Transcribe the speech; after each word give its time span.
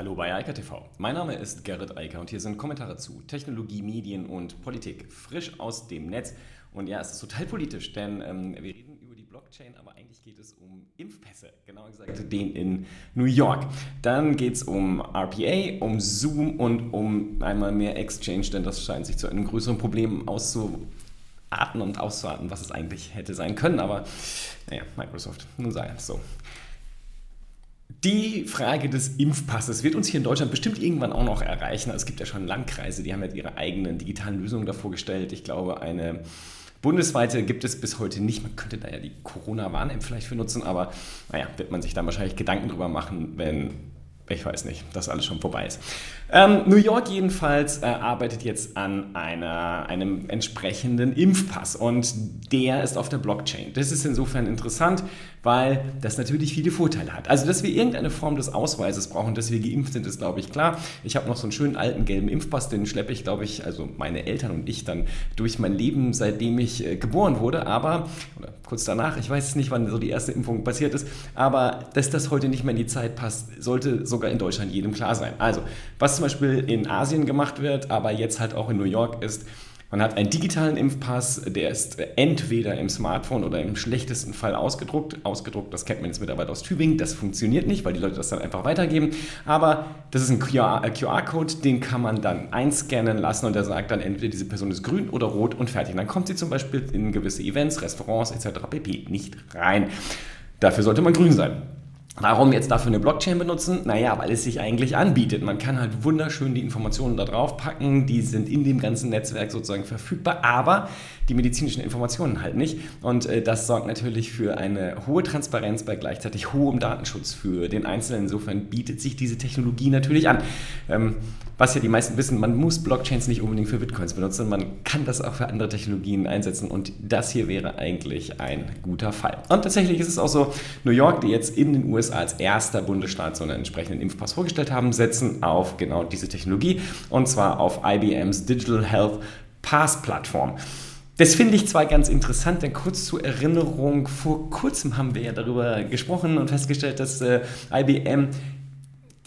Hallo 0.00 0.14
bei 0.14 0.34
Eika 0.34 0.54
TV. 0.54 0.82
Mein 0.96 1.14
Name 1.14 1.34
ist 1.34 1.62
Gerrit 1.62 1.98
Eiker 1.98 2.20
und 2.20 2.30
hier 2.30 2.40
sind 2.40 2.56
Kommentare 2.56 2.96
zu 2.96 3.20
Technologie, 3.26 3.82
Medien 3.82 4.24
und 4.24 4.62
Politik 4.62 5.12
frisch 5.12 5.60
aus 5.60 5.88
dem 5.88 6.06
Netz. 6.06 6.32
Und 6.72 6.88
ja, 6.88 7.02
es 7.02 7.12
ist 7.12 7.20
total 7.20 7.44
politisch, 7.44 7.92
denn 7.92 8.22
ähm, 8.22 8.54
wir 8.54 8.74
reden 8.74 8.96
über 9.02 9.14
die 9.14 9.24
Blockchain, 9.24 9.74
aber 9.78 9.94
eigentlich 9.96 10.22
geht 10.22 10.38
es 10.38 10.54
um 10.54 10.86
Impfpässe, 10.96 11.52
genauer 11.66 11.90
gesagt 11.90 12.32
den 12.32 12.56
in 12.56 12.86
New 13.14 13.26
York. 13.26 13.66
Dann 14.00 14.36
geht 14.36 14.54
es 14.54 14.62
um 14.62 15.02
RPA, 15.02 15.84
um 15.84 16.00
Zoom 16.00 16.58
und 16.58 16.94
um 16.94 17.42
einmal 17.42 17.70
mehr 17.70 17.98
Exchange, 17.98 18.48
denn 18.54 18.62
das 18.62 18.82
scheint 18.82 19.04
sich 19.04 19.18
zu 19.18 19.28
einem 19.28 19.44
größeren 19.44 19.76
Problem 19.76 20.26
auszuarten 20.26 20.80
und 21.74 22.00
auszuarten, 22.00 22.50
was 22.50 22.62
es 22.62 22.70
eigentlich 22.70 23.14
hätte 23.14 23.34
sein 23.34 23.54
können. 23.54 23.78
Aber 23.80 24.04
naja, 24.70 24.84
Microsoft, 24.96 25.46
nun 25.58 25.72
sei 25.72 25.92
es 25.94 26.06
so. 26.06 26.18
Die 28.02 28.44
Frage 28.44 28.88
des 28.88 29.16
Impfpasses 29.18 29.82
wird 29.82 29.94
uns 29.94 30.08
hier 30.08 30.18
in 30.18 30.24
Deutschland 30.24 30.50
bestimmt 30.50 30.80
irgendwann 30.80 31.12
auch 31.12 31.24
noch 31.24 31.42
erreichen. 31.42 31.90
Es 31.90 32.06
gibt 32.06 32.18
ja 32.18 32.24
schon 32.24 32.46
Landkreise, 32.46 33.02
die 33.02 33.12
haben 33.12 33.22
jetzt 33.22 33.36
ihre 33.36 33.58
eigenen 33.58 33.98
digitalen 33.98 34.40
Lösungen 34.40 34.64
davor 34.64 34.90
gestellt. 34.90 35.32
Ich 35.32 35.44
glaube, 35.44 35.82
eine 35.82 36.20
bundesweite 36.80 37.42
gibt 37.42 37.62
es 37.62 37.78
bis 37.78 37.98
heute 37.98 38.22
nicht. 38.22 38.42
Man 38.42 38.56
könnte 38.56 38.78
da 38.78 38.88
ja 38.88 38.98
die 38.98 39.12
Corona-Warn-App 39.22 40.02
vielleicht 40.02 40.26
für 40.26 40.34
nutzen, 40.34 40.62
aber 40.62 40.92
naja, 41.30 41.46
wird 41.58 41.70
man 41.70 41.82
sich 41.82 41.92
dann 41.92 42.06
wahrscheinlich 42.06 42.36
Gedanken 42.36 42.70
drüber 42.70 42.88
machen, 42.88 43.34
wenn 43.36 43.74
ich 44.30 44.44
weiß 44.44 44.64
nicht, 44.64 44.84
dass 44.92 45.08
alles 45.08 45.24
schon 45.24 45.40
vorbei 45.40 45.66
ist. 45.66 45.80
Ähm, 46.32 46.62
New 46.66 46.76
York 46.76 47.08
jedenfalls 47.08 47.82
äh, 47.82 47.86
arbeitet 47.86 48.42
jetzt 48.42 48.76
an 48.76 49.16
einer, 49.16 49.86
einem 49.88 50.28
entsprechenden 50.28 51.12
Impfpass 51.14 51.76
und 51.76 52.14
der 52.52 52.82
ist 52.82 52.96
auf 52.96 53.08
der 53.08 53.18
Blockchain. 53.18 53.72
Das 53.74 53.90
ist 53.90 54.04
insofern 54.04 54.46
interessant, 54.46 55.02
weil 55.42 55.84
das 56.00 56.18
natürlich 56.18 56.52
viele 56.54 56.70
Vorteile 56.70 57.12
hat. 57.12 57.28
Also, 57.28 57.46
dass 57.46 57.62
wir 57.62 57.70
irgendeine 57.70 58.10
Form 58.10 58.36
des 58.36 58.52
Ausweises 58.52 59.08
brauchen, 59.08 59.34
dass 59.34 59.50
wir 59.50 59.58
geimpft 59.60 59.94
sind, 59.94 60.06
ist, 60.06 60.18
glaube 60.18 60.40
ich, 60.40 60.52
klar. 60.52 60.78
Ich 61.02 61.16
habe 61.16 61.26
noch 61.28 61.36
so 61.36 61.44
einen 61.44 61.52
schönen 61.52 61.76
alten 61.76 62.04
gelben 62.04 62.28
Impfpass, 62.28 62.68
den 62.68 62.86
schleppe 62.86 63.12
ich, 63.12 63.24
glaube 63.24 63.44
ich, 63.44 63.64
also 63.64 63.88
meine 63.96 64.26
Eltern 64.26 64.50
und 64.50 64.68
ich 64.68 64.84
dann 64.84 65.06
durch 65.36 65.58
mein 65.58 65.74
Leben, 65.74 66.12
seitdem 66.12 66.58
ich 66.58 66.86
äh, 66.86 66.96
geboren 66.96 67.40
wurde, 67.40 67.66
aber, 67.66 68.08
oder 68.38 68.52
kurz 68.66 68.84
danach, 68.84 69.16
ich 69.16 69.28
weiß 69.28 69.56
nicht, 69.56 69.70
wann 69.70 69.90
so 69.90 69.98
die 69.98 70.10
erste 70.10 70.32
Impfung 70.32 70.62
passiert 70.62 70.94
ist, 70.94 71.08
aber 71.34 71.86
dass 71.94 72.10
das 72.10 72.30
heute 72.30 72.48
nicht 72.48 72.64
mehr 72.64 72.72
in 72.72 72.78
die 72.78 72.86
Zeit 72.86 73.16
passt, 73.16 73.62
sollte 73.62 74.06
sogar 74.20 74.30
in 74.30 74.38
Deutschland 74.38 74.70
jedem 74.70 74.92
klar 74.92 75.14
sein. 75.14 75.32
Also, 75.38 75.62
was 75.98 76.16
zum 76.16 76.24
Beispiel 76.24 76.64
in 76.66 76.88
Asien 76.88 77.24
gemacht 77.24 77.62
wird, 77.62 77.90
aber 77.90 78.10
jetzt 78.12 78.38
halt 78.38 78.54
auch 78.54 78.68
in 78.68 78.76
New 78.76 78.84
York 78.84 79.24
ist, 79.24 79.46
man 79.90 80.00
hat 80.00 80.16
einen 80.16 80.30
digitalen 80.30 80.76
Impfpass, 80.76 81.42
der 81.46 81.68
ist 81.68 81.98
entweder 82.14 82.78
im 82.78 82.88
Smartphone 82.88 83.42
oder 83.42 83.60
im 83.60 83.74
schlechtesten 83.74 84.32
Fall 84.34 84.54
ausgedruckt. 84.54 85.16
Ausgedruckt, 85.24 85.74
das 85.74 85.84
kennt 85.84 86.00
man 86.00 86.10
jetzt 86.10 86.20
mittlerweile 86.20 86.48
aus 86.48 86.62
Tübingen, 86.62 86.96
das 86.96 87.12
funktioniert 87.12 87.66
nicht, 87.66 87.84
weil 87.84 87.94
die 87.94 87.98
Leute 87.98 88.14
das 88.14 88.28
dann 88.28 88.38
einfach 88.38 88.64
weitergeben. 88.64 89.10
Aber 89.46 89.86
das 90.12 90.22
ist 90.22 90.30
ein 90.30 90.38
QR-Code, 90.38 91.54
den 91.64 91.80
kann 91.80 92.02
man 92.02 92.20
dann 92.20 92.52
einscannen 92.52 93.18
lassen 93.18 93.46
und 93.46 93.56
der 93.56 93.64
sagt 93.64 93.90
dann 93.90 94.00
entweder 94.00 94.30
diese 94.30 94.44
Person 94.44 94.70
ist 94.70 94.84
grün 94.84 95.10
oder 95.10 95.26
rot 95.26 95.56
und 95.56 95.68
fertig. 95.68 95.96
dann 95.96 96.06
kommt 96.06 96.28
sie 96.28 96.36
zum 96.36 96.50
Beispiel 96.50 96.84
in 96.92 97.10
gewisse 97.10 97.42
Events, 97.42 97.82
Restaurants 97.82 98.30
etc. 98.30 98.60
pp. 98.70 99.06
nicht 99.08 99.38
rein. 99.54 99.88
Dafür 100.60 100.84
sollte 100.84 101.02
man 101.02 101.14
grün 101.14 101.32
sein. 101.32 101.62
Warum 102.18 102.52
jetzt 102.52 102.70
dafür 102.70 102.88
eine 102.88 102.98
Blockchain 102.98 103.38
benutzen? 103.38 103.80
Naja, 103.84 104.18
weil 104.18 104.30
es 104.32 104.42
sich 104.42 104.60
eigentlich 104.60 104.96
anbietet. 104.96 105.42
Man 105.42 105.58
kann 105.58 105.78
halt 105.78 106.04
wunderschön 106.04 106.54
die 106.54 106.60
Informationen 106.60 107.16
da 107.16 107.24
drauf 107.24 107.56
packen, 107.56 108.06
die 108.06 108.20
sind 108.20 108.48
in 108.48 108.64
dem 108.64 108.80
ganzen 108.80 109.10
Netzwerk 109.10 109.52
sozusagen 109.52 109.84
verfügbar, 109.84 110.44
aber 110.44 110.88
die 111.28 111.34
medizinischen 111.34 111.82
Informationen 111.82 112.42
halt 112.42 112.56
nicht. 112.56 112.78
Und 113.00 113.26
äh, 113.26 113.42
das 113.42 113.68
sorgt 113.68 113.86
natürlich 113.86 114.32
für 114.32 114.58
eine 114.58 115.06
hohe 115.06 115.22
Transparenz 115.22 115.84
bei 115.84 115.94
gleichzeitig 115.94 116.52
hohem 116.52 116.80
Datenschutz 116.80 117.32
für 117.32 117.68
den 117.68 117.86
Einzelnen. 117.86 118.24
Insofern 118.24 118.66
bietet 118.66 119.00
sich 119.00 119.14
diese 119.14 119.38
Technologie 119.38 119.88
natürlich 119.88 120.28
an. 120.28 120.38
Ähm, 120.88 121.14
was 121.60 121.74
ja 121.74 121.80
die 121.82 121.88
meisten 121.88 122.16
wissen, 122.16 122.40
man 122.40 122.56
muss 122.56 122.82
Blockchains 122.82 123.28
nicht 123.28 123.42
unbedingt 123.42 123.68
für 123.68 123.76
Bitcoins 123.76 124.14
benutzen, 124.14 124.48
man 124.48 124.82
kann 124.82 125.04
das 125.04 125.20
auch 125.20 125.34
für 125.34 125.46
andere 125.46 125.68
Technologien 125.68 126.26
einsetzen 126.26 126.70
und 126.70 126.90
das 127.02 127.32
hier 127.32 127.48
wäre 127.48 127.76
eigentlich 127.76 128.40
ein 128.40 128.64
guter 128.80 129.12
Fall. 129.12 129.36
Und 129.50 129.60
tatsächlich 129.60 130.00
ist 130.00 130.08
es 130.08 130.18
auch 130.18 130.28
so, 130.28 130.54
New 130.84 130.90
York, 130.90 131.20
die 131.20 131.28
jetzt 131.28 131.58
in 131.58 131.74
den 131.74 131.92
USA 131.92 131.99
als 132.08 132.32
erster 132.34 132.80
Bundesstaat 132.80 133.36
so 133.36 133.44
einen 133.44 133.56
entsprechenden 133.56 134.00
Impfpass 134.00 134.32
vorgestellt 134.32 134.72
haben, 134.72 134.94
setzen 134.94 135.42
auf 135.42 135.76
genau 135.76 136.04
diese 136.04 136.28
Technologie 136.28 136.80
und 137.10 137.28
zwar 137.28 137.60
auf 137.60 137.80
IBMs 137.84 138.46
Digital 138.46 138.82
Health 138.82 139.18
Pass 139.60 140.00
Plattform. 140.00 140.56
Das 141.18 141.34
finde 141.34 141.54
ich 141.54 141.68
zwar 141.68 141.84
ganz 141.84 142.08
interessant, 142.08 142.62
denn 142.62 142.72
kurz 142.72 143.04
zur 143.04 143.22
Erinnerung, 143.22 144.08
vor 144.08 144.48
kurzem 144.48 144.96
haben 144.96 145.14
wir 145.14 145.20
ja 145.20 145.32
darüber 145.32 145.82
gesprochen 145.82 146.38
und 146.38 146.48
festgestellt, 146.48 146.98
dass 146.98 147.20
äh, 147.20 147.40
IBM 147.70 148.30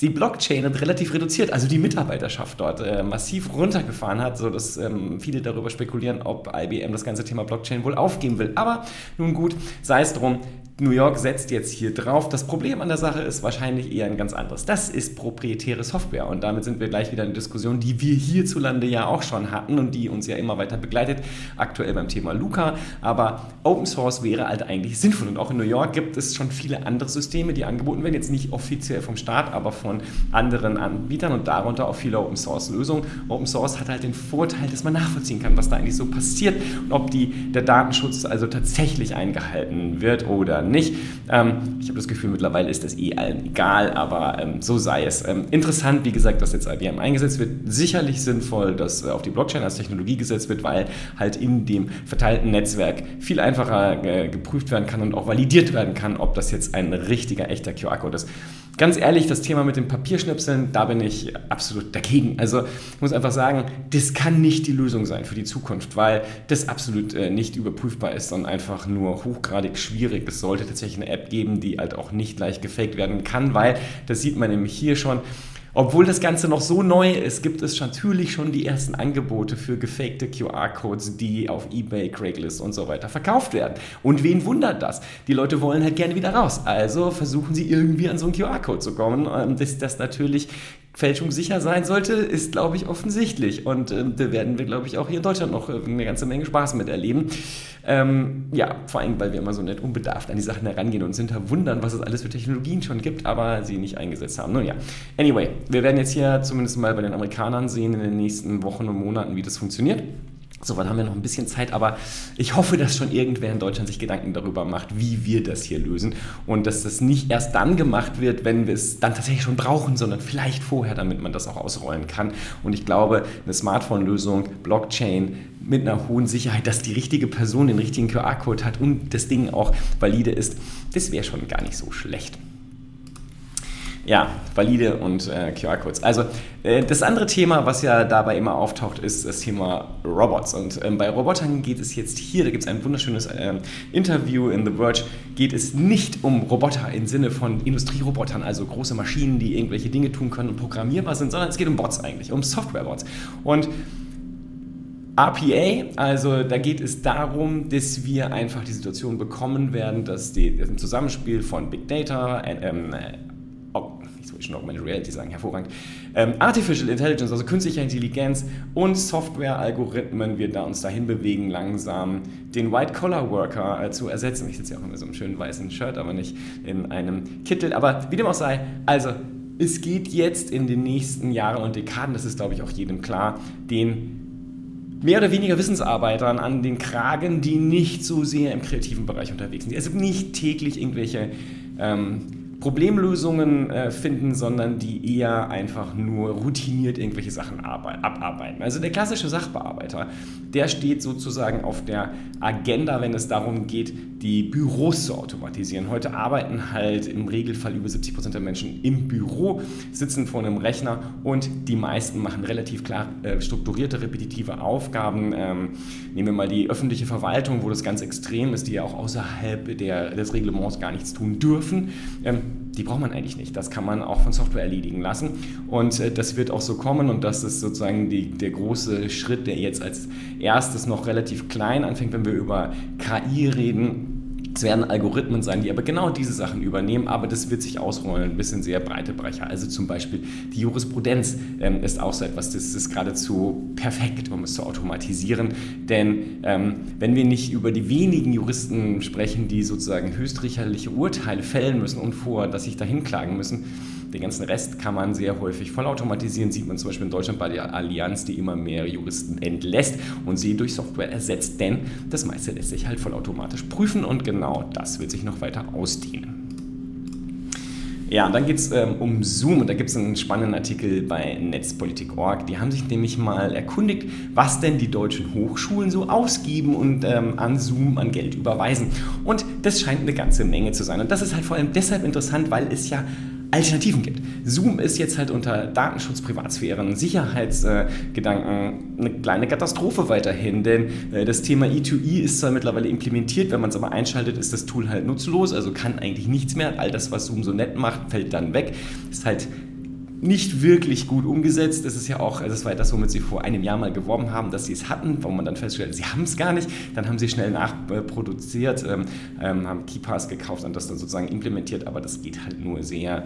die 0.01 0.09
Blockchain 0.09 0.65
relativ 0.65 1.13
reduziert, 1.13 1.53
also 1.53 1.67
die 1.67 1.77
Mitarbeiterschaft 1.77 2.59
dort 2.59 2.81
äh, 2.81 3.03
massiv 3.03 3.53
runtergefahren 3.53 4.21
hat, 4.21 4.37
sodass 4.37 4.77
ähm, 4.77 5.19
viele 5.19 5.41
darüber 5.41 5.69
spekulieren, 5.69 6.23
ob 6.23 6.51
IBM 6.55 6.91
das 6.91 7.05
ganze 7.05 7.23
Thema 7.23 7.43
Blockchain 7.43 7.83
wohl 7.83 7.93
aufgeben 7.93 8.39
will. 8.39 8.53
Aber 8.55 8.85
nun 9.19 9.33
gut, 9.33 9.55
sei 9.83 10.01
es 10.01 10.13
drum, 10.13 10.41
New 10.79 10.89
York 10.89 11.19
setzt 11.19 11.51
jetzt 11.51 11.71
hier 11.71 11.93
drauf. 11.93 12.29
Das 12.29 12.47
Problem 12.47 12.81
an 12.81 12.87
der 12.87 12.97
Sache 12.97 13.21
ist 13.21 13.43
wahrscheinlich 13.43 13.93
eher 13.93 14.07
ein 14.07 14.17
ganz 14.17 14.33
anderes. 14.33 14.65
Das 14.65 14.89
ist 14.89 15.15
proprietäre 15.15 15.83
Software 15.83 16.25
und 16.25 16.43
damit 16.43 16.63
sind 16.63 16.79
wir 16.79 16.89
gleich 16.89 17.11
wieder 17.11 17.23
in 17.23 17.29
der 17.29 17.35
Diskussion, 17.35 17.79
die 17.79 18.01
wir 18.01 18.15
hierzulande 18.15 18.87
ja 18.87 19.05
auch 19.05 19.21
schon 19.21 19.51
hatten 19.51 19.77
und 19.77 19.93
die 19.93 20.09
uns 20.09 20.25
ja 20.25 20.35
immer 20.35 20.57
weiter 20.57 20.77
begleitet, 20.77 21.19
aktuell 21.57 21.93
beim 21.93 22.07
Thema 22.07 22.33
Luca. 22.33 22.73
Aber 23.01 23.45
Open 23.61 23.85
Source 23.85 24.23
wäre 24.23 24.47
halt 24.47 24.63
eigentlich 24.63 24.97
sinnvoll 24.99 25.27
und 25.27 25.37
auch 25.37 25.51
in 25.51 25.57
New 25.57 25.63
York 25.63 25.93
gibt 25.93 26.17
es 26.17 26.33
schon 26.33 26.49
viele 26.49 26.87
andere 26.87 27.07
Systeme, 27.07 27.53
die 27.53 27.65
angeboten 27.65 28.01
werden, 28.01 28.15
jetzt 28.15 28.31
nicht 28.31 28.51
offiziell 28.51 29.03
vom 29.03 29.15
Staat, 29.15 29.53
aber 29.53 29.71
von 29.71 30.01
anderen 30.31 30.77
Anbietern 30.77 31.33
und 31.33 31.47
darunter 31.47 31.87
auch 31.87 31.95
viele 31.95 32.17
Open 32.17 32.35
Source 32.35 32.71
Lösungen. 32.71 33.03
Open 33.29 33.45
Source 33.45 33.79
hat 33.79 33.89
halt 33.89 34.01
den 34.01 34.15
Vorteil, 34.15 34.69
dass 34.71 34.83
man 34.83 34.93
nachvollziehen 34.93 35.39
kann, 35.39 35.55
was 35.55 35.69
da 35.69 35.75
eigentlich 35.75 35.95
so 35.95 36.07
passiert 36.07 36.55
und 36.83 36.91
ob 36.91 37.11
die, 37.11 37.51
der 37.51 37.61
Datenschutz 37.61 38.25
also 38.25 38.47
tatsächlich 38.47 39.13
eingehalten 39.13 40.01
wird 40.01 40.27
oder 40.27 40.63
nicht. 40.63 40.72
Ähm, 40.81 41.77
ich 41.79 41.87
habe 41.87 41.95
das 41.95 42.07
Gefühl, 42.07 42.29
mittlerweile 42.29 42.69
ist 42.69 42.83
das 42.83 42.97
eh 42.97 43.15
allen 43.15 43.45
egal, 43.45 43.91
aber 43.91 44.37
ähm, 44.41 44.61
so 44.61 44.77
sei 44.77 45.05
es. 45.05 45.25
Ähm, 45.27 45.45
interessant, 45.51 46.05
wie 46.05 46.11
gesagt, 46.11 46.41
dass 46.41 46.53
jetzt 46.53 46.67
IBM 46.67 46.99
eingesetzt 46.99 47.39
wird. 47.39 47.49
Sicherlich 47.65 48.21
sinnvoll, 48.21 48.75
dass 48.75 49.03
äh, 49.03 49.09
auf 49.09 49.21
die 49.21 49.29
Blockchain 49.29 49.63
als 49.63 49.75
Technologie 49.75 50.17
gesetzt 50.17 50.49
wird, 50.49 50.63
weil 50.63 50.85
halt 51.17 51.35
in 51.35 51.65
dem 51.65 51.89
verteilten 52.05 52.51
Netzwerk 52.51 53.03
viel 53.19 53.39
einfacher 53.39 54.03
äh, 54.03 54.27
geprüft 54.29 54.71
werden 54.71 54.85
kann 54.85 55.01
und 55.01 55.13
auch 55.13 55.27
validiert 55.27 55.73
werden 55.73 55.93
kann, 55.93 56.17
ob 56.17 56.35
das 56.35 56.51
jetzt 56.51 56.75
ein 56.75 56.93
richtiger, 56.93 57.49
echter 57.49 57.73
QR-Code 57.73 58.15
ist. 58.15 58.29
Ganz 58.75 58.97
ehrlich, 58.97 59.27
das 59.27 59.41
Thema 59.41 59.63
mit 59.63 59.75
den 59.75 59.87
Papierschnipseln, 59.87 60.71
da 60.71 60.85
bin 60.85 60.99
ich 60.99 61.35
absolut 61.49 61.95
dagegen. 61.95 62.39
Also 62.39 62.63
ich 62.63 63.01
muss 63.01 63.13
einfach 63.13 63.31
sagen, 63.31 63.65
das 63.91 64.15
kann 64.15 64.41
nicht 64.41 64.65
die 64.65 64.71
Lösung 64.71 65.05
sein 65.05 65.25
für 65.25 65.35
die 65.35 65.43
Zukunft, 65.43 65.95
weil 65.95 66.23
das 66.47 66.69
absolut 66.69 67.13
äh, 67.13 67.29
nicht 67.29 67.55
überprüfbar 67.55 68.13
ist 68.13 68.31
und 68.31 68.47
einfach 68.47 68.87
nur 68.87 69.25
hochgradig 69.25 69.77
schwierig. 69.77 70.27
Es 70.27 70.39
sollte 70.39 70.65
tatsächlich 70.65 70.97
eine 70.97 71.09
App 71.09 71.29
geben, 71.29 71.59
die 71.59 71.77
halt 71.77 71.93
auch 71.93 72.11
nicht 72.11 72.39
leicht 72.39 72.63
gefaked 72.63 72.97
werden 72.97 73.23
kann, 73.23 73.53
weil 73.53 73.75
das 74.07 74.21
sieht 74.21 74.37
man 74.37 74.49
nämlich 74.49 74.73
hier 74.73 74.95
schon. 74.95 75.21
Obwohl 75.75 76.05
das 76.05 76.21
Ganze 76.21 76.47
noch 76.47 76.61
so 76.61 76.83
neu 76.83 77.11
ist, 77.11 77.41
gibt 77.41 77.63
es 77.63 77.79
natürlich 77.79 78.31
schon 78.31 78.51
die 78.51 78.67
ersten 78.67 78.93
Angebote 78.93 79.57
für 79.57 79.75
gefakte 79.75 80.27
QR-Codes, 80.27 81.17
die 81.17 81.49
auf 81.49 81.67
eBay, 81.71 82.09
Craigslist 82.09 82.61
und 82.61 82.73
so 82.73 82.87
weiter 82.87 83.09
verkauft 83.09 83.55
werden. 83.55 83.73
Und 84.03 84.21
wen 84.21 84.45
wundert 84.45 84.83
das? 84.83 85.01
Die 85.27 85.33
Leute 85.33 85.61
wollen 85.61 85.83
halt 85.83 85.95
gerne 85.95 86.13
wieder 86.13 86.35
raus. 86.35 86.61
Also 86.65 87.09
versuchen 87.09 87.55
sie 87.55 87.71
irgendwie 87.71 88.07
an 88.07 88.19
so 88.19 88.25
einen 88.25 88.33
QR-Code 88.33 88.79
zu 88.79 88.93
kommen. 88.93 89.27
Ähm, 89.33 89.57
dass 89.57 89.79
das 89.79 89.97
natürlich 89.97 90.47
fälschungssicher 90.95 91.59
sein 91.59 91.85
sollte, 91.85 92.13
ist, 92.13 92.51
glaube 92.51 92.75
ich, 92.75 92.87
offensichtlich. 92.87 93.65
Und 93.65 93.91
äh, 93.91 94.05
da 94.15 94.31
werden 94.31 94.59
wir, 94.59 94.65
glaube 94.65 94.85
ich, 94.85 94.97
auch 94.97 95.07
hier 95.07 95.17
in 95.17 95.23
Deutschland 95.23 95.51
noch 95.51 95.69
äh, 95.69 95.79
eine 95.85 96.05
ganze 96.05 96.25
Menge 96.25 96.45
Spaß 96.45 96.75
mit 96.75 96.87
erleben. 96.87 97.29
Ähm, 97.85 98.45
ja, 98.51 98.75
vor 98.87 99.01
allem, 99.01 99.19
weil 99.19 99.33
wir 99.33 99.39
immer 99.39 99.53
so 99.53 99.63
nett 99.63 99.79
unbedarft 99.79 100.29
an 100.29 100.35
die 100.35 100.43
Sachen 100.43 100.67
herangehen 100.67 101.01
und 101.03 101.13
sind 101.13 101.31
da 101.31 101.49
wundern, 101.49 101.81
was 101.81 101.93
es 101.93 102.01
alles 102.01 102.21
für 102.21 102.29
Technologien 102.29 102.83
schon 102.83 103.01
gibt, 103.01 103.25
aber 103.25 103.63
sie 103.63 103.77
nicht 103.77 103.97
eingesetzt 103.97 104.37
haben. 104.37 104.53
Nun 104.53 104.65
ja, 104.65 104.75
anyway, 105.17 105.49
wir 105.67 105.81
werden 105.81 105.97
jetzt 105.97 106.11
hier 106.11 106.41
zumindest 106.43 106.77
mal 106.77 106.93
bei 106.93 107.01
den 107.01 107.13
Amerikanern 107.13 107.69
sehen 107.69 107.93
in 107.93 107.99
den 107.99 108.17
nächsten 108.17 108.61
Wochen 108.61 108.87
und 108.87 108.97
Monaten, 108.97 109.35
wie 109.35 109.41
das 109.41 109.57
funktioniert. 109.57 110.03
Soweit 110.63 110.87
haben 110.87 110.97
wir 110.97 111.03
noch 111.03 111.15
ein 111.15 111.21
bisschen 111.21 111.47
Zeit, 111.47 111.73
aber 111.73 111.97
ich 112.37 112.55
hoffe, 112.55 112.77
dass 112.77 112.95
schon 112.95 113.11
irgendwer 113.11 113.51
in 113.51 113.59
Deutschland 113.59 113.87
sich 113.87 113.99
Gedanken 113.99 114.33
darüber 114.33 114.65
macht, 114.65 114.97
wie 114.97 115.25
wir 115.25 115.43
das 115.43 115.63
hier 115.63 115.79
lösen 115.79 116.15
und 116.47 116.65
dass 116.65 116.83
das 116.83 117.01
nicht 117.01 117.29
erst 117.29 117.53
dann 117.53 117.75
gemacht 117.75 118.21
wird, 118.21 118.45
wenn 118.45 118.67
wir 118.67 118.73
es 118.73 118.99
dann 118.99 119.13
tatsächlich 119.13 119.43
schon 119.43 119.55
brauchen, 119.55 119.97
sondern 119.97 120.21
vielleicht 120.21 120.63
vorher, 120.63 120.95
damit 120.95 121.21
man 121.21 121.33
das 121.33 121.47
auch 121.47 121.57
ausrollen 121.57 122.07
kann. 122.07 122.31
Und 122.63 122.73
ich 122.73 122.85
glaube, 122.85 123.25
eine 123.43 123.53
Smartphone-Lösung, 123.53 124.49
Blockchain 124.63 125.35
mit 125.61 125.81
einer 125.81 126.07
hohen 126.07 126.27
Sicherheit, 126.27 126.67
dass 126.67 126.81
die 126.81 126.93
richtige 126.93 127.27
Person 127.27 127.67
den 127.67 127.79
richtigen 127.79 128.07
QR-Code 128.07 128.65
hat 128.65 128.79
und 128.79 129.13
das 129.13 129.27
Ding 129.27 129.49
auch 129.49 129.73
valide 129.99 130.31
ist, 130.31 130.57
das 130.93 131.11
wäre 131.11 131.23
schon 131.23 131.47
gar 131.47 131.61
nicht 131.61 131.77
so 131.77 131.91
schlecht. 131.91 132.37
Ja, 134.05 134.29
valide 134.53 134.97
und 134.97 135.29
äh, 135.29 135.53
QR-Codes. 135.53 136.03
Also 136.03 136.25
äh, 136.63 136.83
das 136.83 137.01
andere 137.03 137.25
Thema, 137.25 137.65
was 137.65 137.81
ja 137.83 138.03
dabei 138.03 138.37
immer 138.37 138.55
auftaucht, 138.55 138.99
ist 138.99 139.25
das 139.25 139.39
Thema 139.39 139.95
Robots. 140.03 140.53
Und 140.53 140.77
ähm, 140.83 140.97
bei 140.97 141.09
Robotern 141.09 141.61
geht 141.61 141.79
es 141.79 141.95
jetzt 141.95 142.17
hier, 142.17 142.43
da 142.43 142.49
gibt 142.49 142.63
es 142.63 142.67
ein 142.67 142.83
wunderschönes 142.83 143.29
ähm, 143.37 143.59
Interview 143.93 144.49
in 144.49 144.65
The 144.65 144.73
Verge, 144.73 145.03
geht 145.35 145.53
es 145.53 145.73
nicht 145.73 146.21
um 146.21 146.41
Roboter 146.41 146.91
im 146.91 147.07
Sinne 147.07 147.31
von 147.31 147.61
Industrierobotern, 147.61 148.43
also 148.43 148.65
große 148.65 148.93
Maschinen, 148.93 149.39
die 149.39 149.57
irgendwelche 149.57 149.89
Dinge 149.89 150.11
tun 150.11 150.29
können 150.29 150.49
und 150.49 150.57
programmierbar 150.57 151.15
sind, 151.15 151.31
sondern 151.31 151.47
es 151.47 151.55
geht 151.55 151.69
um 151.69 151.77
Bots 151.77 152.01
eigentlich, 152.01 152.33
um 152.33 152.43
Software-Bots. 152.43 153.05
Und 153.45 153.69
RPA, 155.15 155.85
also 155.95 156.43
da 156.43 156.57
geht 156.57 156.81
es 156.81 157.03
darum, 157.03 157.69
dass 157.69 158.03
wir 158.03 158.33
einfach 158.33 158.65
die 158.65 158.73
Situation 158.73 159.17
bekommen 159.17 159.71
werden, 159.71 160.03
dass 160.03 160.33
die, 160.33 160.57
das 160.57 160.75
Zusammenspiel 160.75 161.41
von 161.41 161.69
Big 161.69 161.87
Data, 161.87 162.43
ähm, 162.45 162.93
schon 164.43 164.55
Augmented 164.55 164.85
Reality 164.85 165.11
sagen, 165.11 165.29
hervorragend. 165.29 165.69
Ähm, 166.15 166.33
Artificial 166.39 166.89
Intelligence, 166.89 167.31
also 167.31 167.45
künstliche 167.45 167.81
Intelligenz 167.81 168.45
und 168.73 168.95
Software-Algorithmen, 168.95 170.37
wir 170.37 170.49
da 170.49 170.63
uns 170.63 170.81
dahin 170.81 171.07
bewegen, 171.07 171.49
langsam 171.49 172.21
den 172.53 172.71
White-Collar-Worker 172.71 173.85
äh, 173.85 173.91
zu 173.91 174.09
ersetzen. 174.09 174.49
Ich 174.49 174.57
sitze 174.57 174.73
ja 174.73 174.79
auch 174.79 174.83
in 174.83 174.95
so 174.95 175.05
einem 175.05 175.13
schönen 175.13 175.37
weißen 175.39 175.71
Shirt, 175.71 175.97
aber 175.97 176.13
nicht 176.13 176.35
in 176.65 176.91
einem 176.91 177.43
Kittel. 177.43 177.73
Aber 177.73 178.07
wie 178.11 178.15
dem 178.15 178.25
auch 178.25 178.33
sei, 178.33 178.61
also 178.85 179.09
es 179.59 179.81
geht 179.81 180.07
jetzt 180.07 180.51
in 180.51 180.67
den 180.67 180.83
nächsten 180.83 181.31
Jahren 181.31 181.63
und 181.63 181.75
Dekaden, 181.75 182.13
das 182.13 182.25
ist 182.25 182.37
glaube 182.37 182.53
ich 182.53 182.61
auch 182.61 182.71
jedem 182.71 183.01
klar, 183.01 183.39
den 183.69 184.19
mehr 185.03 185.19
oder 185.19 185.31
weniger 185.31 185.57
Wissensarbeitern 185.57 186.39
an 186.39 186.63
den 186.63 186.77
Kragen, 186.77 187.41
die 187.41 187.57
nicht 187.57 188.05
so 188.05 188.23
sehr 188.23 188.53
im 188.53 188.61
kreativen 188.61 189.05
Bereich 189.05 189.31
unterwegs 189.31 189.65
sind, 189.65 189.71
die 189.71 189.75
also 189.75 189.91
nicht 189.91 190.33
täglich 190.33 190.79
irgendwelche 190.79 191.31
ähm, 191.77 192.21
Problemlösungen 192.63 193.69
äh, 193.71 193.91
finden, 193.91 194.33
sondern 194.35 194.79
die 194.79 195.17
eher 195.17 195.49
einfach 195.49 195.95
nur 195.95 196.29
routiniert 196.29 196.97
irgendwelche 196.97 197.29
Sachen 197.29 197.59
abarbeiten. 197.59 198.63
Also 198.63 198.79
der 198.79 198.89
klassische 198.89 199.27
Sachbearbeiter, 199.27 200.07
der 200.53 200.69
steht 200.69 201.01
sozusagen 201.01 201.65
auf 201.65 201.83
der 201.83 202.13
Agenda, 202.39 203.01
wenn 203.01 203.13
es 203.13 203.27
darum 203.27 203.67
geht, 203.67 203.93
die 204.21 204.43
Büros 204.43 205.07
zu 205.07 205.15
automatisieren. 205.15 205.89
Heute 205.89 206.13
arbeiten 206.13 206.71
halt 206.71 207.05
im 207.05 207.27
Regelfall 207.27 207.75
über 207.75 207.89
70 207.89 208.13
Prozent 208.13 208.33
der 208.33 208.41
Menschen 208.41 208.81
im 208.81 209.09
Büro, 209.09 209.61
sitzen 209.91 210.25
vor 210.25 210.39
einem 210.39 210.55
Rechner 210.55 211.01
und 211.25 211.49
die 211.67 211.75
meisten 211.75 212.19
machen 212.19 212.45
relativ 212.45 212.85
klar 212.85 213.09
äh, 213.23 213.41
strukturierte, 213.41 214.01
repetitive 214.01 214.61
Aufgaben. 214.61 215.33
Ähm, 215.35 215.69
nehmen 216.13 216.27
wir 216.27 216.33
mal 216.33 216.47
die 216.47 216.69
öffentliche 216.69 217.05
Verwaltung, 217.05 217.61
wo 217.61 217.69
das 217.69 217.83
ganz 217.83 217.99
extrem 217.99 218.53
ist, 218.53 218.67
die 218.67 218.73
ja 218.73 218.83
auch 218.83 218.93
außerhalb 218.93 219.77
der, 219.77 220.11
des 220.11 220.33
Reglements 220.33 220.79
gar 220.79 220.93
nichts 220.93 221.11
tun 221.11 221.39
dürfen. 221.39 221.89
Ähm, 222.23 222.52
die 222.77 222.83
braucht 222.83 223.01
man 223.01 223.11
eigentlich 223.11 223.37
nicht. 223.37 223.55
Das 223.55 223.69
kann 223.69 223.85
man 223.85 224.01
auch 224.01 224.21
von 224.21 224.33
Software 224.33 224.63
erledigen 224.63 225.01
lassen. 225.01 225.31
Und 225.67 225.99
äh, 225.99 226.11
das 226.11 226.35
wird 226.37 226.51
auch 226.51 226.61
so 226.61 226.75
kommen 226.75 227.09
und 227.09 227.23
das 227.23 227.43
ist 227.43 227.59
sozusagen 227.59 228.09
die, 228.09 228.31
der 228.31 228.51
große 228.51 229.09
Schritt, 229.09 229.47
der 229.47 229.57
jetzt 229.57 229.81
als 229.81 230.07
erstes 230.39 230.87
noch 230.87 231.07
relativ 231.07 231.49
klein 231.49 231.83
anfängt, 231.83 232.13
wenn 232.13 232.25
wir 232.25 232.33
über 232.33 232.73
KI 232.97 233.47
reden 233.47 234.12
es 234.55 234.63
werden 234.63 234.83
Algorithmen 234.83 235.41
sein, 235.41 235.63
die 235.63 235.71
aber 235.71 235.81
genau 235.81 236.09
diese 236.09 236.33
Sachen 236.33 236.61
übernehmen, 236.61 237.07
aber 237.07 237.27
das 237.27 237.49
wird 237.49 237.61
sich 237.61 237.79
ausrollen 237.79 238.37
bis 238.37 238.51
in 238.51 238.61
sehr 238.61 238.79
breite 238.79 239.13
Bereiche. 239.13 239.47
Also 239.47 239.67
zum 239.67 239.87
Beispiel 239.87 240.23
die 240.53 240.59
Jurisprudenz 240.59 241.37
ähm, 241.59 241.83
ist 241.83 241.99
auch 241.99 242.13
so 242.13 242.25
etwas, 242.25 242.51
das 242.51 242.75
ist 242.75 242.89
geradezu 242.89 243.71
perfekt, 243.75 244.31
um 244.31 244.43
es 244.43 244.53
zu 244.53 244.63
automatisieren. 244.63 245.49
Denn 245.89 246.39
ähm, 246.43 246.75
wenn 246.99 247.15
wir 247.15 247.25
nicht 247.25 247.51
über 247.51 247.71
die 247.71 247.89
wenigen 247.89 248.33
Juristen 248.33 249.01
sprechen, 249.01 249.47
die 249.47 249.63
sozusagen 249.63 250.15
höchstrichterliche 250.15 250.91
Urteile 250.91 251.41
fällen 251.41 251.79
müssen 251.79 251.99
und 251.99 252.13
vor, 252.13 252.47
dass 252.47 252.65
sich 252.65 252.77
dahin 252.77 253.03
klagen 253.03 253.37
müssen, 253.37 253.65
den 254.13 254.21
ganzen 254.21 254.45
Rest 254.45 254.79
kann 254.79 254.93
man 254.93 255.15
sehr 255.15 255.39
häufig 255.39 255.71
vollautomatisieren. 255.71 256.51
Sieht 256.51 256.67
man 256.67 256.77
zum 256.77 256.89
Beispiel 256.89 257.05
in 257.05 257.11
Deutschland 257.11 257.39
bei 257.39 257.49
der 257.49 257.73
Allianz, 257.73 258.25
die 258.25 258.37
immer 258.37 258.55
mehr 258.55 258.87
Juristen 258.87 259.41
entlässt 259.41 259.99
und 260.25 260.37
sie 260.37 260.55
durch 260.55 260.75
Software 260.75 261.11
ersetzt. 261.11 261.59
Denn 261.59 261.79
das 262.09 262.25
meiste 262.25 262.51
lässt 262.51 262.69
sich 262.69 262.87
halt 262.87 262.99
vollautomatisch 262.99 263.63
prüfen 263.63 264.05
und 264.05 264.23
genau 264.23 264.69
das 264.73 264.99
wird 264.99 265.11
sich 265.11 265.23
noch 265.23 265.41
weiter 265.41 265.65
ausdehnen. 265.73 266.43
Ja, 268.13 268.29
dann 268.29 268.45
geht 268.45 268.57
es 268.57 268.71
ähm, 268.71 268.97
um 268.99 269.23
Zoom 269.23 269.61
und 269.61 269.67
da 269.67 269.73
gibt 269.73 269.89
es 269.89 269.97
einen 269.97 270.15
spannenden 270.15 270.53
Artikel 270.53 271.01
bei 271.01 271.33
Netzpolitik.org. 271.33 272.45
Die 272.45 272.59
haben 272.59 272.69
sich 272.69 272.87
nämlich 272.87 273.17
mal 273.17 273.55
erkundigt, 273.55 274.07
was 274.35 274.59
denn 274.59 274.77
die 274.77 274.91
deutschen 274.91 275.33
Hochschulen 275.33 275.89
so 275.89 276.09
ausgeben 276.09 276.75
und 276.75 277.03
ähm, 277.05 277.39
an 277.39 277.57
Zoom 277.57 277.97
an 277.97 278.11
Geld 278.11 278.35
überweisen. 278.35 278.89
Und 279.23 279.43
das 279.63 279.81
scheint 279.81 280.01
eine 280.01 280.13
ganze 280.13 280.45
Menge 280.45 280.73
zu 280.73 280.83
sein. 280.83 281.01
Und 281.01 281.09
das 281.09 281.23
ist 281.23 281.33
halt 281.33 281.43
vor 281.43 281.57
allem 281.57 281.73
deshalb 281.73 282.03
interessant, 282.03 282.51
weil 282.51 282.67
es 282.71 282.87
ja 282.91 283.03
Alternativen 283.53 284.01
gibt. 284.01 284.19
Zoom 284.45 284.79
ist 284.79 284.97
jetzt 284.97 285.19
halt 285.19 285.29
unter 285.29 285.67
Datenschutz, 285.67 286.21
Privatsphären, 286.21 286.95
Sicherheitsgedanken 286.95 288.97
eine 288.97 289.11
kleine 289.21 289.47
Katastrophe 289.47 290.09
weiterhin, 290.09 290.63
denn 290.63 291.13
äh, 291.13 291.23
das 291.23 291.43
Thema 291.43 291.67
E2E 291.67 292.23
ist 292.23 292.39
zwar 292.39 292.49
mittlerweile 292.49 292.87
implementiert, 292.87 293.51
wenn 293.51 293.61
man 293.61 293.69
es 293.69 293.75
aber 293.75 293.91
einschaltet, 293.91 294.39
ist 294.39 294.53
das 294.53 294.65
Tool 294.65 294.89
halt 294.89 295.05
nutzlos, 295.05 295.53
also 295.53 295.71
kann 295.71 295.99
eigentlich 295.99 296.27
nichts 296.27 296.55
mehr. 296.55 296.79
All 296.79 296.89
das, 296.89 297.11
was 297.11 297.27
Zoom 297.27 297.43
so 297.43 297.53
nett 297.53 297.77
macht, 297.77 298.09
fällt 298.09 298.33
dann 298.33 298.55
weg. 298.55 298.73
Ist 299.11 299.25
halt 299.25 299.47
nicht 300.23 300.61
wirklich 300.61 301.07
gut 301.07 301.25
umgesetzt. 301.25 301.85
Das 301.85 301.95
ist 301.95 302.07
ja 302.07 302.19
auch, 302.19 302.41
das 302.41 302.65
war 302.65 302.73
das, 302.75 302.93
womit 302.93 303.11
sie 303.11 303.19
vor 303.19 303.43
einem 303.43 303.61
Jahr 303.61 303.77
mal 303.77 303.91
geworben 303.91 304.31
haben, 304.31 304.51
dass 304.51 304.65
sie 304.65 304.73
es 304.73 304.89
hatten, 304.89 305.17
wo 305.21 305.29
man 305.29 305.45
dann 305.45 305.55
feststellt, 305.55 305.93
sie 305.95 306.05
haben 306.05 306.23
es 306.23 306.37
gar 306.37 306.53
nicht. 306.53 306.69
Dann 306.95 307.07
haben 307.07 307.19
sie 307.19 307.27
schnell 307.27 307.51
nachproduziert, 307.51 308.83
ähm, 308.87 309.05
ähm, 309.41 309.67
haben 309.67 309.85
KeyPass 309.85 310.29
gekauft 310.29 310.63
und 310.63 310.75
das 310.75 310.87
dann 310.87 310.97
sozusagen 310.97 311.27
implementiert, 311.27 311.87
aber 311.87 312.01
das 312.01 312.21
geht 312.21 312.43
halt 312.43 312.63
nur 312.63 312.83
sehr 312.83 313.23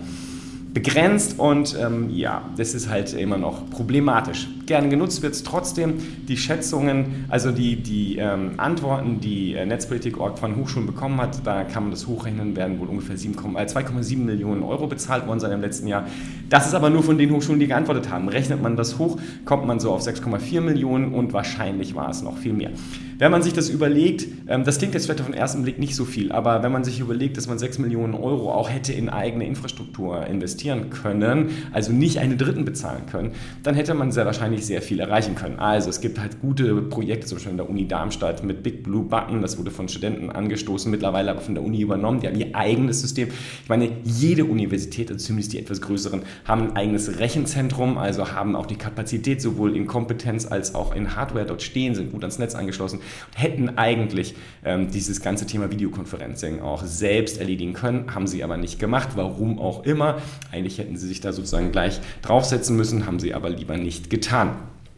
begrenzt 0.73 1.39
und 1.39 1.77
ähm, 1.79 2.09
ja, 2.09 2.49
das 2.57 2.73
ist 2.73 2.89
halt 2.89 3.13
immer 3.13 3.37
noch 3.37 3.69
problematisch. 3.69 4.47
Gerne 4.65 4.89
genutzt 4.89 5.21
wird 5.23 5.33
es 5.33 5.43
trotzdem. 5.43 5.95
Die 6.27 6.37
Schätzungen, 6.37 7.25
also 7.29 7.51
die, 7.51 7.77
die 7.77 8.17
ähm, 8.17 8.51
Antworten, 8.57 9.19
die 9.19 9.53
äh, 9.53 9.65
Netzpolitik.org 9.65 10.37
von 10.37 10.55
Hochschulen 10.55 10.85
bekommen 10.85 11.19
hat, 11.21 11.45
da 11.45 11.63
kann 11.63 11.83
man 11.83 11.91
das 11.91 12.05
hochrechnen, 12.05 12.55
werden 12.55 12.79
wohl 12.79 12.87
ungefähr 12.87 13.15
2,7 13.15 14.11
äh, 14.11 14.15
Millionen 14.17 14.63
Euro 14.63 14.87
bezahlt 14.87 15.25
worden 15.25 15.39
sein 15.39 15.51
im 15.51 15.61
letzten 15.61 15.87
Jahr. 15.87 16.05
Das 16.49 16.67
ist 16.67 16.73
aber 16.73 16.89
nur 16.89 17.03
von 17.03 17.17
den 17.17 17.31
Hochschulen, 17.31 17.59
die 17.59 17.67
geantwortet 17.67 18.09
haben. 18.09 18.27
Rechnet 18.27 18.61
man 18.61 18.75
das 18.75 18.99
hoch, 18.99 19.17
kommt 19.45 19.65
man 19.65 19.79
so 19.79 19.91
auf 19.91 20.01
6,4 20.01 20.61
Millionen 20.61 21.13
und 21.13 21.33
wahrscheinlich 21.33 21.95
war 21.95 22.09
es 22.09 22.21
noch 22.21 22.37
viel 22.37 22.53
mehr. 22.53 22.71
Wenn 23.19 23.31
man 23.31 23.41
sich 23.41 23.53
das 23.53 23.69
überlegt, 23.69 24.27
ähm, 24.47 24.63
das 24.63 24.77
klingt 24.77 24.93
jetzt 24.93 25.05
vielleicht 25.05 25.21
auf 25.21 25.25
den 25.25 25.35
ersten 25.35 25.63
Blick 25.63 25.79
nicht 25.79 25.95
so 25.95 26.05
viel, 26.05 26.31
aber 26.31 26.61
wenn 26.61 26.71
man 26.71 26.83
sich 26.83 26.99
überlegt, 26.99 27.37
dass 27.37 27.47
man 27.47 27.57
6 27.57 27.79
Millionen 27.79 28.13
Euro 28.13 28.51
auch 28.53 28.69
hätte 28.69 28.93
in 28.93 29.09
eigene 29.09 29.47
Infrastruktur 29.47 30.27
investieren 30.27 30.91
können, 30.91 31.49
also 31.73 31.91
nicht 31.91 32.19
einen 32.19 32.37
Dritten 32.37 32.63
bezahlen 32.63 33.07
können, 33.07 33.31
dann 33.63 33.73
hätte 33.73 33.95
man 33.95 34.11
sehr 34.11 34.27
wahrscheinlich 34.27 34.67
sehr 34.67 34.83
viel 34.83 34.99
erreichen 34.99 35.33
können. 35.33 35.57
Also 35.57 35.89
es 35.89 35.99
gibt 35.99 36.19
halt 36.19 36.41
gute 36.41 36.75
Projekte, 36.75 37.25
zum 37.25 37.37
Beispiel 37.37 37.51
in 37.51 37.57
der 37.57 37.67
Uni 37.67 37.87
Darmstadt 37.87 38.43
mit 38.43 38.61
Big 38.61 38.83
Blue 38.83 39.03
Button, 39.03 39.41
das 39.41 39.57
wurde 39.57 39.71
von 39.71 39.89
Studenten 39.89 40.29
angestoßen, 40.29 40.91
mittlerweile 40.91 41.31
aber 41.31 41.41
von 41.41 41.55
der 41.55 41.63
Uni 41.63 41.81
übernommen, 41.81 42.19
die 42.19 42.27
haben 42.27 42.39
ihr 42.39 42.55
eigenes 42.55 43.01
System. 43.01 43.29
Ich 43.63 43.69
meine, 43.69 43.89
jede 44.03 44.45
Universität, 44.45 45.09
also 45.09 45.25
zumindest 45.25 45.53
die 45.53 45.59
etwas 45.59 45.81
größeren, 45.81 46.21
haben 46.45 46.61
ein 46.61 46.75
eigenes 46.75 47.19
Rechenzentrum, 47.19 47.97
also 47.97 48.31
haben 48.31 48.55
auch 48.55 48.67
die 48.67 48.75
Kapazität 48.75 49.41
sowohl 49.41 49.75
in 49.75 49.87
Kompetenz 49.87 50.45
als 50.45 50.75
auch 50.75 50.95
in 50.95 51.15
Hardware 51.15 51.47
dort 51.47 51.63
stehen, 51.63 51.95
sind 51.95 52.11
gut 52.11 52.21
ans 52.21 52.37
Netz 52.37 52.53
angeschlossen 52.53 52.99
hätten 53.35 53.77
eigentlich 53.77 54.35
ähm, 54.63 54.89
dieses 54.91 55.21
ganze 55.21 55.45
Thema 55.45 55.71
Videokonferencing 55.71 56.61
auch 56.61 56.83
selbst 56.83 57.39
erledigen 57.39 57.73
können, 57.73 58.13
haben 58.13 58.27
sie 58.27 58.43
aber 58.43 58.57
nicht 58.57 58.79
gemacht, 58.79 59.09
warum 59.15 59.59
auch 59.59 59.83
immer. 59.85 60.21
Eigentlich 60.51 60.77
hätten 60.77 60.97
sie 60.97 61.07
sich 61.07 61.21
da 61.21 61.33
sozusagen 61.33 61.71
gleich 61.71 61.99
draufsetzen 62.21 62.75
müssen, 62.75 63.05
haben 63.05 63.19
sie 63.19 63.33
aber 63.33 63.49
lieber 63.49 63.77
nicht 63.77 64.09
getan. 64.09 64.55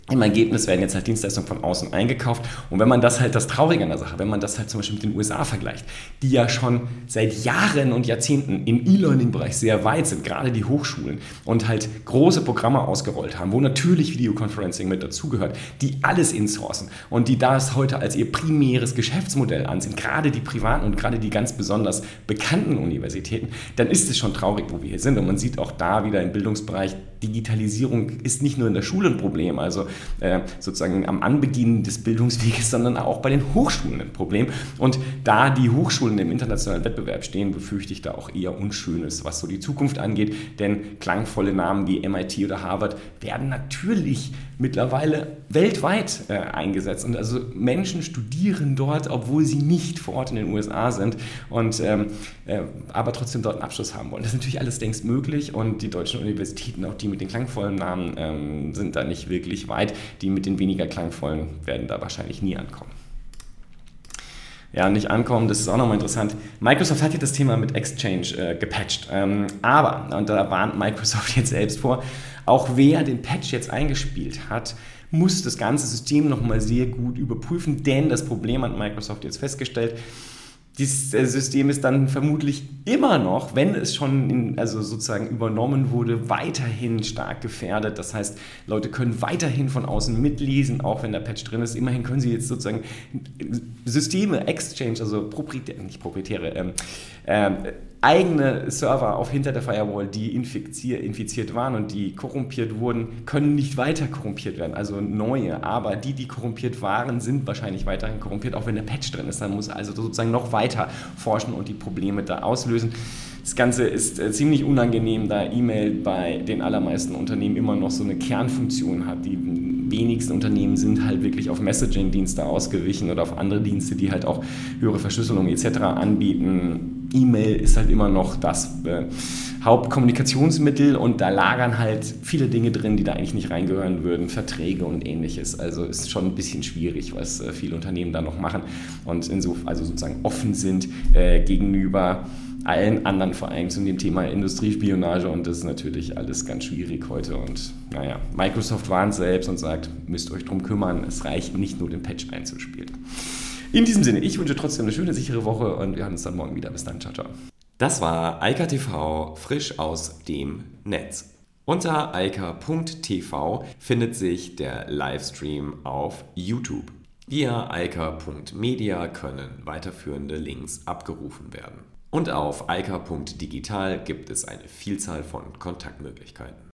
Im 0.09 0.21
Ergebnis 0.21 0.67
werden 0.67 0.81
jetzt 0.81 0.95
halt 0.95 1.07
Dienstleistungen 1.07 1.47
von 1.47 1.63
außen 1.63 1.93
eingekauft. 1.93 2.43
Und 2.69 2.79
wenn 2.79 2.87
man 2.87 3.01
das 3.01 3.19
halt 3.19 3.35
das 3.35 3.47
Traurige 3.47 3.83
an 3.83 3.89
der 3.89 3.97
Sache, 3.97 4.17
wenn 4.17 4.27
man 4.27 4.39
das 4.39 4.57
halt 4.57 4.69
zum 4.69 4.79
Beispiel 4.79 4.95
mit 4.95 5.03
den 5.03 5.15
USA 5.15 5.43
vergleicht, 5.43 5.85
die 6.21 6.29
ja 6.29 6.49
schon 6.49 6.81
seit 7.07 7.43
Jahren 7.43 7.93
und 7.93 8.07
Jahrzehnten 8.07 8.63
im 8.65 8.85
E-Learning-Bereich 8.85 9.55
sehr 9.55 9.83
weit 9.83 10.07
sind, 10.07 10.23
gerade 10.23 10.51
die 10.51 10.65
Hochschulen, 10.65 11.19
und 11.45 11.67
halt 11.67 11.87
große 12.05 12.41
Programme 12.41 12.79
ausgerollt 12.79 13.39
haben, 13.39 13.51
wo 13.51 13.61
natürlich 13.61 14.13
Videoconferencing 14.13 14.87
mit 14.87 15.03
dazugehört, 15.03 15.55
die 15.81 15.97
alles 16.01 16.33
insourcen 16.33 16.89
und 17.09 17.27
die 17.27 17.37
das 17.37 17.75
heute 17.75 17.99
als 17.99 18.15
ihr 18.15 18.31
primäres 18.31 18.95
Geschäftsmodell 18.95 19.65
ansehen, 19.65 19.95
gerade 19.95 20.31
die 20.31 20.39
privaten 20.39 20.85
und 20.85 20.97
gerade 20.97 21.19
die 21.19 21.29
ganz 21.29 21.53
besonders 21.53 22.01
bekannten 22.27 22.77
Universitäten, 22.77 23.49
dann 23.75 23.87
ist 23.87 24.09
es 24.09 24.17
schon 24.17 24.33
traurig, 24.33 24.65
wo 24.69 24.81
wir 24.81 24.89
hier 24.89 24.99
sind. 24.99 25.17
Und 25.17 25.27
man 25.27 25.37
sieht 25.37 25.59
auch 25.59 25.71
da 25.71 26.05
wieder 26.05 26.21
im 26.21 26.31
Bildungsbereich, 26.31 26.95
Digitalisierung 27.23 28.21
ist 28.21 28.41
nicht 28.41 28.57
nur 28.57 28.67
in 28.67 28.73
der 28.73 28.81
Schule 28.81 29.09
ein 29.09 29.17
Problem, 29.17 29.59
also 29.59 29.87
äh, 30.19 30.41
sozusagen 30.59 31.07
am 31.07 31.23
Anbeginn 31.23 31.83
des 31.83 32.03
Bildungsweges, 32.03 32.69
sondern 32.71 32.97
auch 32.97 33.17
bei 33.21 33.29
den 33.29 33.53
Hochschulen 33.53 34.01
ein 34.01 34.13
Problem. 34.13 34.47
Und 34.77 34.99
da 35.23 35.49
die 35.49 35.69
Hochschulen 35.69 36.17
im 36.19 36.31
internationalen 36.31 36.83
Wettbewerb 36.83 37.23
stehen, 37.23 37.51
befürchte 37.51 37.93
ich 37.93 38.01
da 38.01 38.11
auch 38.11 38.33
eher 38.33 38.57
Unschönes, 38.57 39.25
was 39.25 39.39
so 39.39 39.47
die 39.47 39.59
Zukunft 39.59 39.99
angeht. 39.99 40.59
Denn 40.59 40.99
klangvolle 40.99 41.53
Namen 41.53 41.87
wie 41.87 42.07
MIT 42.07 42.39
oder 42.45 42.61
Harvard 42.61 42.97
werden 43.21 43.49
natürlich 43.49 44.31
mittlerweile 44.59 45.37
weltweit 45.47 46.25
äh, 46.27 46.33
eingesetzt. 46.33 47.05
Und 47.05 47.15
also 47.15 47.39
Menschen 47.55 48.03
studieren 48.03 48.75
dort, 48.75 49.09
obwohl 49.09 49.45
sie 49.45 49.55
nicht 49.55 49.97
vor 49.97 50.15
Ort 50.15 50.29
in 50.29 50.35
den 50.35 50.53
USA 50.53 50.91
sind 50.91 51.17
und 51.49 51.79
ähm, 51.79 52.07
äh, 52.45 52.61
aber 52.93 53.13
trotzdem 53.13 53.41
dort 53.41 53.55
einen 53.55 53.63
Abschluss 53.63 53.95
haben 53.95 54.11
wollen. 54.11 54.21
Das 54.21 54.33
ist 54.33 54.37
natürlich 54.37 54.59
alles 54.59 54.79
längst 54.81 55.05
möglich 55.05 55.55
und 55.55 55.81
die 55.81 55.89
deutschen 55.89 56.19
Universitäten, 56.19 56.85
auch 56.85 56.93
die 56.93 57.07
mit 57.07 57.21
den 57.21 57.29
klangvollen 57.29 57.75
Namen, 57.75 58.13
ähm, 58.17 58.75
sind 58.75 58.95
da 58.95 59.03
nicht 59.05 59.29
wirklich 59.29 59.69
weit. 59.69 59.93
Die 60.21 60.29
mit 60.29 60.45
den 60.45 60.59
weniger 60.59 60.87
klangvollen 60.87 61.47
werden 61.65 61.87
da 61.87 62.01
wahrscheinlich 62.01 62.41
nie 62.41 62.57
ankommen 62.57 62.98
ja, 64.71 64.89
nicht 64.89 65.09
ankommen. 65.09 65.47
Das 65.47 65.59
ist 65.59 65.67
auch 65.67 65.77
nochmal 65.77 65.95
interessant. 65.95 66.35
Microsoft 66.59 67.01
hat 67.01 67.11
hier 67.11 67.19
das 67.19 67.33
Thema 67.33 67.57
mit 67.57 67.75
Exchange 67.75 68.27
äh, 68.37 68.55
gepatcht. 68.55 69.07
Ähm, 69.11 69.47
aber, 69.61 70.15
und 70.15 70.29
da 70.29 70.49
warnt 70.49 70.77
Microsoft 70.77 71.35
jetzt 71.35 71.49
selbst 71.49 71.79
vor, 71.79 72.03
auch 72.45 72.69
wer 72.75 73.03
den 73.03 73.21
Patch 73.21 73.51
jetzt 73.51 73.69
eingespielt 73.69 74.49
hat, 74.49 74.75
muss 75.11 75.41
das 75.41 75.57
ganze 75.57 75.87
System 75.87 76.29
nochmal 76.29 76.61
sehr 76.61 76.85
gut 76.85 77.17
überprüfen, 77.17 77.83
denn 77.83 78.09
das 78.09 78.25
Problem 78.25 78.63
hat 78.63 78.77
Microsoft 78.77 79.23
jetzt 79.23 79.37
festgestellt, 79.37 79.95
dieses 80.79 81.13
äh, 81.13 81.25
System 81.25 81.69
ist 81.69 81.83
dann 81.83 82.07
vermutlich 82.07 82.63
immer 82.85 83.19
noch, 83.19 83.53
wenn 83.53 83.75
es 83.75 83.93
schon 83.93 84.29
in, 84.29 84.57
also 84.57 84.81
sozusagen 84.81 85.27
übernommen 85.27 85.91
wurde, 85.91 86.29
weiterhin 86.29 87.03
stark 87.03 87.41
gefährdet. 87.41 87.99
Das 87.99 88.13
heißt, 88.13 88.37
Leute 88.65 88.89
können 88.89 89.21
weiterhin 89.21 89.67
von 89.67 89.85
außen 89.85 90.19
mitlesen, 90.19 90.79
auch 90.81 91.03
wenn 91.03 91.11
der 91.11 91.19
Patch 91.19 91.43
drin 91.43 91.61
ist. 91.61 91.75
Immerhin 91.75 92.03
können 92.03 92.21
sie 92.21 92.31
jetzt 92.31 92.47
sozusagen 92.47 92.83
Systeme, 93.85 94.47
Exchange, 94.47 95.01
also 95.01 95.29
proprietäre, 95.29 95.83
nicht 95.83 95.99
proprietäre, 95.99 96.55
ähm, 96.55 96.71
ähm, 97.27 97.57
eigene 98.01 98.71
Server 98.71 99.17
auf 99.17 99.29
hinter 99.29 99.51
der 99.51 99.61
Firewall, 99.61 100.07
die 100.07 100.33
infiziert 100.33 101.53
waren 101.53 101.75
und 101.75 101.91
die 101.91 102.15
korrumpiert 102.15 102.79
wurden, 102.79 103.25
können 103.25 103.55
nicht 103.55 103.75
weiter 103.75 104.07
korrumpiert 104.07 104.57
werden, 104.57 104.73
also 104.73 105.01
neue. 105.01 105.63
Aber 105.63 105.97
die, 105.97 106.13
die 106.13 106.27
korrumpiert 106.27 106.81
waren, 106.81 107.19
sind 107.19 107.45
wahrscheinlich 107.45 107.85
weiterhin 107.85 108.21
korrumpiert, 108.21 108.55
auch 108.55 108.65
wenn 108.65 108.75
der 108.75 108.83
Patch 108.83 109.11
drin 109.11 109.27
ist. 109.27 109.41
Dann 109.41 109.53
muss 109.53 109.67
also 109.67 109.93
sozusagen 109.93 110.31
noch 110.31 110.53
weiter 110.53 110.87
forschen 111.17 111.53
und 111.53 111.67
die 111.67 111.73
Probleme 111.73 112.23
da 112.23 112.39
auslösen. 112.39 112.93
Das 113.41 113.55
Ganze 113.55 113.85
ist 113.85 114.19
äh, 114.19 114.31
ziemlich 114.31 114.63
unangenehm, 114.63 115.27
da 115.27 115.43
E-Mail 115.43 115.91
bei 115.91 116.37
den 116.37 116.61
allermeisten 116.61 117.15
Unternehmen 117.15 117.57
immer 117.57 117.75
noch 117.75 117.91
so 117.91 118.03
eine 118.03 118.15
Kernfunktion 118.15 119.07
hat. 119.07 119.25
Die 119.25 119.37
wenigsten 119.91 120.33
Unternehmen 120.33 120.77
sind 120.77 121.05
halt 121.05 121.23
wirklich 121.23 121.49
auf 121.49 121.59
Messaging-Dienste 121.59 122.45
ausgewichen 122.45 123.09
oder 123.09 123.23
auf 123.23 123.37
andere 123.37 123.59
Dienste, 123.59 123.95
die 123.95 124.11
halt 124.11 124.25
auch 124.25 124.43
höhere 124.79 124.99
Verschlüsselung 124.99 125.47
etc. 125.47 125.79
anbieten 125.79 126.98
E-Mail 127.13 127.55
ist 127.55 127.77
halt 127.77 127.89
immer 127.89 128.09
noch 128.09 128.35
das 128.35 128.83
äh, 128.85 129.05
Hauptkommunikationsmittel 129.63 130.95
und 130.95 131.21
da 131.21 131.29
lagern 131.29 131.79
halt 131.79 132.05
viele 132.21 132.47
Dinge 132.47 132.71
drin, 132.71 132.97
die 132.97 133.03
da 133.03 133.13
eigentlich 133.13 133.33
nicht 133.33 133.51
reingehören 133.51 134.03
würden, 134.03 134.29
Verträge 134.29 134.85
und 134.85 135.05
ähnliches. 135.05 135.59
Also 135.59 135.83
ist 135.83 136.09
schon 136.09 136.27
ein 136.27 136.35
bisschen 136.35 136.63
schwierig, 136.63 137.15
was 137.15 137.41
äh, 137.41 137.51
viele 137.51 137.75
Unternehmen 137.75 138.13
da 138.13 138.21
noch 138.21 138.39
machen 138.39 138.61
und 139.05 139.27
insofern 139.27 139.67
also 139.67 139.83
sozusagen 139.83 140.19
offen 140.23 140.53
sind 140.53 140.87
äh, 141.13 141.43
gegenüber 141.43 142.25
allen 142.63 143.05
anderen 143.05 143.33
Vereinen 143.33 143.69
zu 143.69 143.83
dem 143.83 143.97
Thema 143.97 144.25
Industriespionage 144.25 145.27
und 145.27 145.47
das 145.47 145.59
ist 145.59 145.63
natürlich 145.63 146.17
alles 146.17 146.45
ganz 146.45 146.65
schwierig 146.65 147.05
heute 147.09 147.37
und 147.37 147.73
naja, 147.91 148.19
Microsoft 148.35 148.89
warnt 148.89 149.13
selbst 149.13 149.49
und 149.49 149.57
sagt, 149.57 149.89
müsst 150.07 150.31
euch 150.31 150.45
drum 150.45 150.61
kümmern, 150.63 151.03
es 151.07 151.25
reicht 151.25 151.57
nicht 151.57 151.79
nur 151.79 151.89
den 151.89 152.03
Patch 152.03 152.27
einzuspielen. 152.31 152.91
In 153.71 153.85
diesem 153.85 154.03
Sinne, 154.03 154.19
ich 154.19 154.39
wünsche 154.39 154.55
trotzdem 154.55 154.85
eine 154.85 154.91
schöne, 154.91 155.13
sichere 155.13 155.45
Woche 155.45 155.75
und 155.75 155.95
wir 155.95 156.03
hören 156.03 156.13
uns 156.13 156.23
dann 156.23 156.35
morgen 156.35 156.55
wieder. 156.55 156.71
Bis 156.71 156.83
dann, 156.83 156.99
ciao, 156.99 157.13
ciao. 157.13 157.27
Das 157.77 158.01
war 158.01 158.41
Eika 158.41 158.65
TV 158.65 159.35
frisch 159.35 159.77
aus 159.77 160.19
dem 160.23 160.63
Netz. 160.83 161.35
Unter 161.65 162.15
eika.tv 162.15 163.63
findet 163.77 164.15
sich 164.15 164.55
der 164.55 164.89
Livestream 164.89 165.85
auf 165.85 166.25
YouTube. 166.33 166.91
Via 167.27 167.69
eika.media 167.69 169.07
können 169.07 169.61
weiterführende 169.65 170.37
Links 170.37 170.87
abgerufen 170.87 171.53
werden. 171.53 171.81
Und 172.09 172.31
auf 172.31 172.69
eika.digital 172.69 174.03
gibt 174.03 174.31
es 174.31 174.45
eine 174.45 174.67
Vielzahl 174.67 175.23
von 175.23 175.59
Kontaktmöglichkeiten. 175.59 176.68